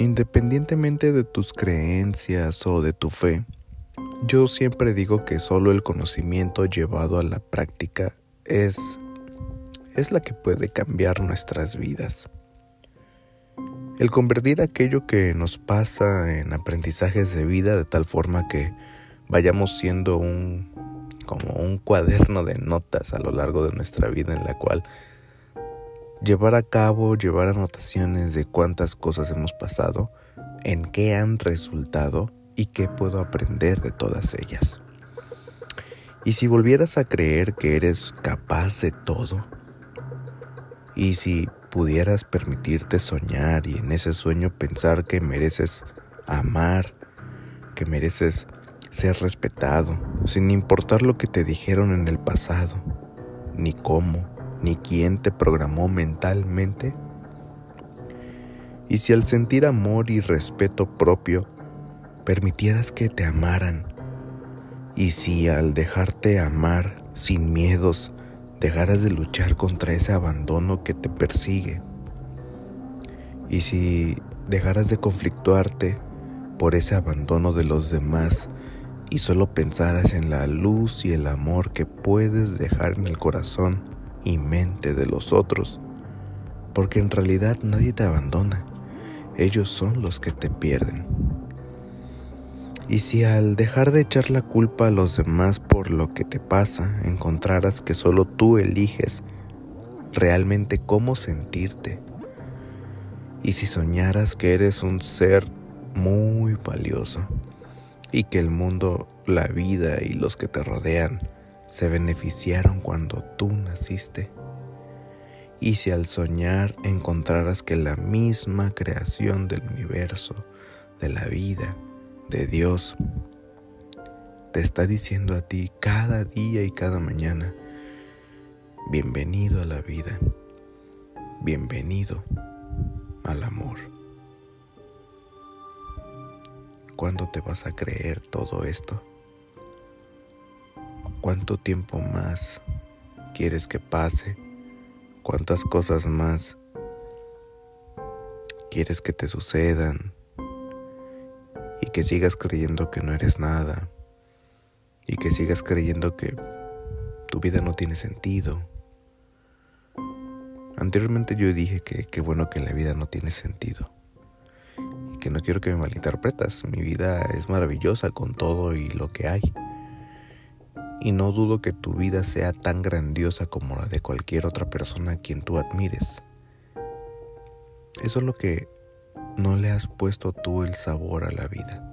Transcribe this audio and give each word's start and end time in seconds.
Independientemente 0.00 1.10
de 1.10 1.24
tus 1.24 1.52
creencias 1.52 2.64
o 2.68 2.82
de 2.82 2.92
tu 2.92 3.10
fe, 3.10 3.44
yo 4.28 4.46
siempre 4.46 4.94
digo 4.94 5.24
que 5.24 5.40
solo 5.40 5.72
el 5.72 5.82
conocimiento 5.82 6.66
llevado 6.66 7.18
a 7.18 7.24
la 7.24 7.40
práctica 7.40 8.14
es, 8.44 8.78
es 9.96 10.12
la 10.12 10.20
que 10.20 10.34
puede 10.34 10.68
cambiar 10.68 11.20
nuestras 11.20 11.76
vidas. 11.76 12.30
El 13.98 14.12
convertir 14.12 14.60
aquello 14.60 15.04
que 15.04 15.34
nos 15.34 15.58
pasa 15.58 16.38
en 16.38 16.52
aprendizajes 16.52 17.34
de 17.34 17.44
vida 17.44 17.76
de 17.76 17.84
tal 17.84 18.04
forma 18.04 18.46
que 18.46 18.72
vayamos 19.28 19.78
siendo 19.78 20.16
un 20.16 20.72
como 21.26 21.54
un 21.54 21.78
cuaderno 21.78 22.44
de 22.44 22.54
notas 22.54 23.12
a 23.14 23.18
lo 23.18 23.32
largo 23.32 23.68
de 23.68 23.74
nuestra 23.74 24.08
vida 24.08 24.32
en 24.32 24.44
la 24.44 24.56
cual 24.56 24.84
llevar 26.22 26.54
a 26.54 26.62
cabo, 26.62 27.16
llevar 27.16 27.48
anotaciones 27.48 28.34
de 28.34 28.44
cuántas 28.44 28.96
cosas 28.96 29.30
hemos 29.30 29.52
pasado, 29.52 30.10
en 30.64 30.84
qué 30.84 31.14
han 31.14 31.38
resultado 31.38 32.30
y 32.56 32.66
qué 32.66 32.88
puedo 32.88 33.20
aprender 33.20 33.80
de 33.80 33.90
todas 33.90 34.34
ellas. 34.34 34.80
Y 36.24 36.32
si 36.32 36.46
volvieras 36.46 36.98
a 36.98 37.04
creer 37.04 37.54
que 37.54 37.76
eres 37.76 38.12
capaz 38.22 38.80
de 38.80 38.90
todo, 38.90 39.46
y 40.94 41.14
si 41.14 41.48
pudieras 41.70 42.24
permitirte 42.24 42.98
soñar 42.98 43.66
y 43.66 43.76
en 43.76 43.92
ese 43.92 44.14
sueño 44.14 44.52
pensar 44.52 45.04
que 45.04 45.20
mereces 45.20 45.84
amar, 46.26 46.94
que 47.76 47.86
mereces 47.86 48.48
ser 48.90 49.20
respetado, 49.20 49.96
sin 50.26 50.50
importar 50.50 51.02
lo 51.02 51.16
que 51.16 51.28
te 51.28 51.44
dijeron 51.44 51.92
en 51.92 52.08
el 52.08 52.18
pasado, 52.18 52.82
ni 53.54 53.72
cómo, 53.74 54.37
ni 54.62 54.76
quién 54.76 55.18
te 55.18 55.30
programó 55.30 55.88
mentalmente? 55.88 56.94
Y 58.88 58.98
si 58.98 59.12
al 59.12 59.24
sentir 59.24 59.66
amor 59.66 60.10
y 60.10 60.20
respeto 60.20 60.96
propio 60.96 61.46
permitieras 62.24 62.92
que 62.92 63.08
te 63.08 63.24
amaran, 63.24 63.86
y 64.96 65.10
si 65.10 65.48
al 65.48 65.74
dejarte 65.74 66.40
amar 66.40 66.96
sin 67.14 67.52
miedos 67.52 68.12
dejaras 68.60 69.02
de 69.02 69.10
luchar 69.10 69.56
contra 69.56 69.92
ese 69.92 70.12
abandono 70.12 70.82
que 70.82 70.94
te 70.94 71.08
persigue, 71.08 71.82
y 73.48 73.60
si 73.60 74.16
dejaras 74.48 74.88
de 74.88 74.96
conflictuarte 74.96 75.98
por 76.58 76.74
ese 76.74 76.94
abandono 76.94 77.52
de 77.52 77.64
los 77.64 77.90
demás 77.90 78.48
y 79.10 79.20
solo 79.20 79.54
pensaras 79.54 80.12
en 80.12 80.28
la 80.28 80.46
luz 80.46 81.04
y 81.04 81.12
el 81.12 81.26
amor 81.26 81.72
que 81.72 81.86
puedes 81.86 82.58
dejar 82.58 82.98
en 82.98 83.06
el 83.06 83.18
corazón, 83.18 83.97
y 84.28 84.36
mente 84.36 84.92
de 84.92 85.06
los 85.06 85.32
otros, 85.32 85.80
porque 86.74 87.00
en 87.00 87.10
realidad 87.10 87.56
nadie 87.62 87.94
te 87.94 88.02
abandona, 88.02 88.64
ellos 89.38 89.70
son 89.70 90.02
los 90.02 90.20
que 90.20 90.32
te 90.32 90.50
pierden. 90.50 91.06
Y 92.88 92.98
si 92.98 93.24
al 93.24 93.56
dejar 93.56 93.90
de 93.90 94.02
echar 94.02 94.30
la 94.30 94.42
culpa 94.42 94.88
a 94.88 94.90
los 94.90 95.16
demás 95.16 95.60
por 95.60 95.90
lo 95.90 96.12
que 96.12 96.24
te 96.24 96.40
pasa, 96.40 97.00
encontraras 97.04 97.80
que 97.80 97.94
solo 97.94 98.26
tú 98.26 98.58
eliges 98.58 99.22
realmente 100.12 100.78
cómo 100.78 101.16
sentirte, 101.16 101.98
y 103.42 103.52
si 103.52 103.64
soñaras 103.64 104.36
que 104.36 104.52
eres 104.52 104.82
un 104.82 105.00
ser 105.00 105.46
muy 105.94 106.54
valioso, 106.62 107.26
y 108.12 108.24
que 108.24 108.40
el 108.40 108.50
mundo, 108.50 109.08
la 109.26 109.46
vida 109.46 110.02
y 110.02 110.12
los 110.12 110.36
que 110.36 110.48
te 110.48 110.62
rodean 110.62 111.18
se 111.70 111.88
beneficiaron 111.88 112.80
cuando 112.80 113.22
tú 113.36 113.48
naciste. 113.52 114.30
Y 115.60 115.76
si 115.76 115.90
al 115.90 116.06
soñar 116.06 116.76
encontraras 116.84 117.62
que 117.62 117.76
la 117.76 117.96
misma 117.96 118.70
creación 118.70 119.48
del 119.48 119.62
universo, 119.72 120.34
de 121.00 121.08
la 121.08 121.26
vida, 121.26 121.76
de 122.30 122.46
Dios, 122.46 122.96
te 124.52 124.60
está 124.60 124.86
diciendo 124.86 125.34
a 125.34 125.42
ti 125.42 125.70
cada 125.80 126.24
día 126.24 126.62
y 126.62 126.70
cada 126.70 127.00
mañana, 127.00 127.54
bienvenido 128.90 129.60
a 129.60 129.64
la 129.64 129.80
vida, 129.80 130.18
bienvenido 131.42 132.22
al 133.24 133.42
amor. 133.42 133.78
¿Cuándo 136.96 137.28
te 137.30 137.40
vas 137.40 137.66
a 137.66 137.72
creer 137.72 138.20
todo 138.20 138.64
esto? 138.64 139.02
¿Cuánto 141.20 141.56
tiempo 141.56 141.98
más 141.98 142.62
quieres 143.34 143.66
que 143.66 143.80
pase? 143.80 144.36
¿Cuántas 145.22 145.64
cosas 145.64 146.06
más 146.06 146.56
quieres 148.70 149.00
que 149.00 149.12
te 149.12 149.26
sucedan? 149.26 150.12
Y 151.82 151.90
que 151.90 152.04
sigas 152.04 152.36
creyendo 152.36 152.92
que 152.92 153.00
no 153.00 153.12
eres 153.12 153.40
nada. 153.40 153.90
Y 155.08 155.16
que 155.16 155.30
sigas 155.30 155.64
creyendo 155.64 156.16
que 156.16 156.36
tu 157.30 157.40
vida 157.40 157.58
no 157.64 157.74
tiene 157.74 157.96
sentido. 157.96 158.68
Anteriormente 160.76 161.34
yo 161.34 161.52
dije 161.52 161.80
que 161.80 162.06
qué 162.06 162.20
bueno 162.20 162.48
que 162.48 162.60
la 162.60 162.72
vida 162.72 162.94
no 162.94 163.06
tiene 163.06 163.32
sentido. 163.32 163.90
Y 165.14 165.18
que 165.18 165.30
no 165.30 165.40
quiero 165.40 165.60
que 165.60 165.70
me 165.70 165.78
malinterpretas. 165.78 166.64
Mi 166.64 166.80
vida 166.80 167.22
es 167.34 167.48
maravillosa 167.48 168.10
con 168.10 168.34
todo 168.34 168.76
y 168.76 168.88
lo 168.90 169.12
que 169.12 169.26
hay 169.26 169.42
y 171.00 171.12
no 171.12 171.32
dudo 171.32 171.60
que 171.60 171.72
tu 171.72 171.94
vida 171.94 172.24
sea 172.24 172.52
tan 172.52 172.82
grandiosa 172.82 173.46
como 173.46 173.76
la 173.76 173.86
de 173.86 174.00
cualquier 174.00 174.46
otra 174.46 174.68
persona 174.68 175.12
a 175.12 175.16
quien 175.16 175.42
tú 175.42 175.58
admires. 175.58 176.22
Eso 178.02 178.18
es 178.18 178.24
lo 178.24 178.34
que 178.34 178.68
no 179.36 179.56
le 179.56 179.70
has 179.70 179.86
puesto 179.86 180.32
tú 180.32 180.62
el 180.62 180.74
sabor 180.74 181.24
a 181.24 181.30
la 181.30 181.46
vida. 181.48 181.84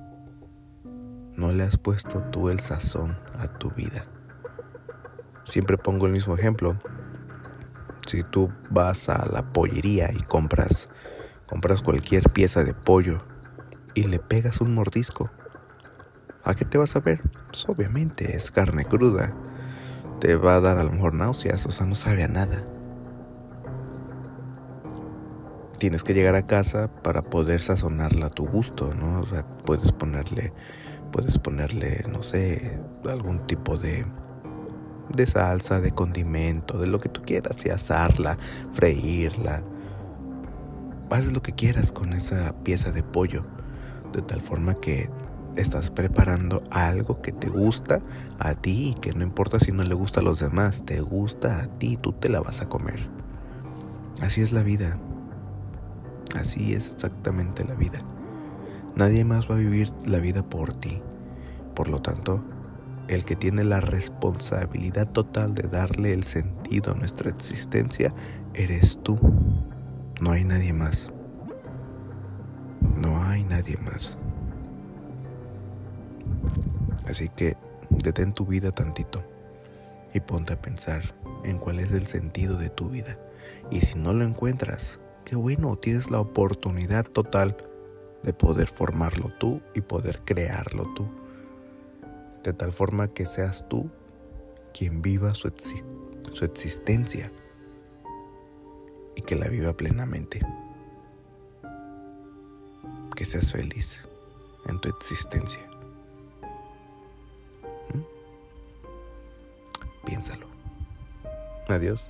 No 1.35 1.51
le 1.51 1.63
has 1.63 1.77
puesto 1.77 2.23
tú 2.31 2.49
el 2.49 2.59
sazón 2.59 3.17
a 3.38 3.47
tu 3.47 3.71
vida. 3.71 4.05
Siempre 5.45 5.77
pongo 5.77 6.05
el 6.05 6.13
mismo 6.13 6.35
ejemplo. 6.35 6.77
Si 8.07 8.23
tú 8.23 8.51
vas 8.69 9.09
a 9.09 9.25
la 9.31 9.51
pollería 9.51 10.11
y 10.11 10.22
compras 10.22 10.89
compras 11.45 11.81
cualquier 11.81 12.29
pieza 12.31 12.63
de 12.63 12.73
pollo 12.73 13.19
y 13.93 14.03
le 14.03 14.19
pegas 14.19 14.61
un 14.61 14.73
mordisco, 14.73 15.29
¿A 16.45 16.53
qué 16.53 16.63
te 16.63 16.78
vas 16.78 16.95
a 16.95 17.00
ver? 17.00 17.22
Pues 17.47 17.67
obviamente 17.67 18.35
es 18.35 18.51
carne 18.51 18.85
cruda. 18.85 19.33
Te 20.19 20.35
va 20.35 20.56
a 20.56 20.61
dar 20.61 20.78
a 20.78 20.83
lo 20.83 20.91
mejor 20.91 21.16
náuseas, 21.16 21.66
o 21.66 21.72
sea, 21.72 21.88
no 21.88 21.95
sabe 21.95 22.23
a 22.23 22.28
nada. 22.28 22.63
Tienes 25.79 26.03
que 26.03 26.13
llegar 26.13 26.35
a 26.35 26.45
casa 26.45 26.88
para 27.01 27.23
poder 27.23 27.61
sazonarla 27.61 28.28
a 28.28 28.29
tu 28.29 28.47
gusto, 28.47 28.94
¿no? 28.94 29.22
O 29.22 29.25
sea, 29.25 29.44
puedes 29.66 29.91
ponerle, 29.91 30.53
puedes 31.11 31.39
ponerle, 31.39 32.05
no 32.07 32.22
sé, 32.22 32.78
algún 33.09 33.47
tipo 33.47 33.78
de, 33.78 34.05
de 35.16 35.25
salsa, 35.25 35.81
de 35.81 35.94
condimento, 35.94 36.78
de 36.78 36.85
lo 36.85 37.00
que 37.00 37.09
tú 37.09 37.23
quieras, 37.23 37.66
y 37.66 37.72
asarla, 37.72 38.38
freírla. 38.72 39.63
Haz 41.09 41.31
lo 41.31 41.41
que 41.41 41.53
quieras 41.53 41.91
con 41.91 42.13
esa 42.13 42.53
pieza 42.63 42.91
de 42.91 43.01
pollo, 43.01 43.45
de 44.13 44.22
tal 44.22 44.41
forma 44.41 44.75
que 44.75 45.09
estás 45.55 45.89
preparando 45.91 46.63
algo 46.71 47.21
que 47.21 47.31
te 47.31 47.49
gusta 47.49 47.99
a 48.39 48.55
ti 48.55 48.89
y 48.89 48.99
que 48.99 49.13
no 49.13 49.23
importa 49.23 49.59
si 49.59 49.71
no 49.71 49.83
le 49.83 49.95
gusta 49.95 50.19
a 50.19 50.23
los 50.23 50.39
demás, 50.39 50.85
te 50.85 51.01
gusta 51.01 51.59
a 51.59 51.67
ti, 51.67 51.97
tú 51.97 52.13
te 52.13 52.29
la 52.29 52.41
vas 52.41 52.61
a 52.61 52.69
comer. 52.69 53.09
Así 54.21 54.41
es 54.41 54.51
la 54.51 54.63
vida. 54.63 54.97
Así 56.35 56.73
es 56.73 56.91
exactamente 56.91 57.66
la 57.66 57.75
vida. 57.75 57.99
Nadie 58.95 59.25
más 59.25 59.49
va 59.49 59.55
a 59.55 59.59
vivir 59.59 59.91
la 60.05 60.19
vida 60.19 60.43
por 60.43 60.73
ti. 60.73 61.01
Por 61.75 61.89
lo 61.89 62.01
tanto, 62.01 62.43
el 63.07 63.25
que 63.25 63.35
tiene 63.35 63.63
la 63.63 63.81
responsabilidad 63.81 65.07
total 65.11 65.53
de 65.53 65.67
darle 65.67 66.13
el 66.13 66.23
sentido 66.23 66.93
a 66.93 66.95
nuestra 66.95 67.29
existencia 67.29 68.13
eres 68.53 68.99
tú. 69.03 69.19
No 70.22 70.31
hay 70.31 70.43
nadie 70.43 70.73
más. 70.73 71.13
No 72.96 73.22
hay 73.23 73.43
nadie 73.43 73.78
más. 73.78 74.17
Así 77.08 77.30
que 77.30 77.56
detén 77.90 78.34
tu 78.34 78.46
vida 78.46 78.72
tantito 78.72 79.24
y 80.14 80.20
ponte 80.20 80.53
a 80.53 80.62
pensar 80.62 81.03
en 81.44 81.58
cuál 81.58 81.80
es 81.80 81.92
el 81.92 82.08
sentido 82.08 82.58
de 82.58 82.70
tu 82.70 82.90
vida. 82.90 83.20
Y 83.70 83.82
si 83.82 84.00
no 84.00 84.14
lo 84.14 84.26
encuentras, 84.26 85.00
qué 85.26 85.36
bueno, 85.36 85.76
tienes 85.76 86.09
la 86.09 86.20
oportunidad 86.20 87.06
total 87.06 87.58
de 88.24 88.34
poder 88.34 88.68
formarlo 88.68 89.30
tú 89.38 89.62
y 89.76 89.82
poder 89.82 90.22
crearlo 90.26 90.86
tú. 90.96 91.09
De 92.44 92.53
tal 92.53 92.74
forma 92.74 93.09
que 93.09 93.26
seas 93.26 93.68
tú 93.68 93.90
quien 94.74 95.02
viva 95.02 95.34
su, 95.34 95.52
su 96.34 96.46
existencia 96.46 97.32
y 99.16 99.22
que 99.22 99.36
la 99.36 99.47
viva 99.47 99.74
plenamente. 99.74 100.40
Que 103.16 103.26
seas 103.26 103.52
feliz 103.52 104.02
en 104.68 104.80
tu 104.80 104.90
existencia. 104.90 105.74
Piénsalo. 110.25 110.47
Adiós. 111.67 112.09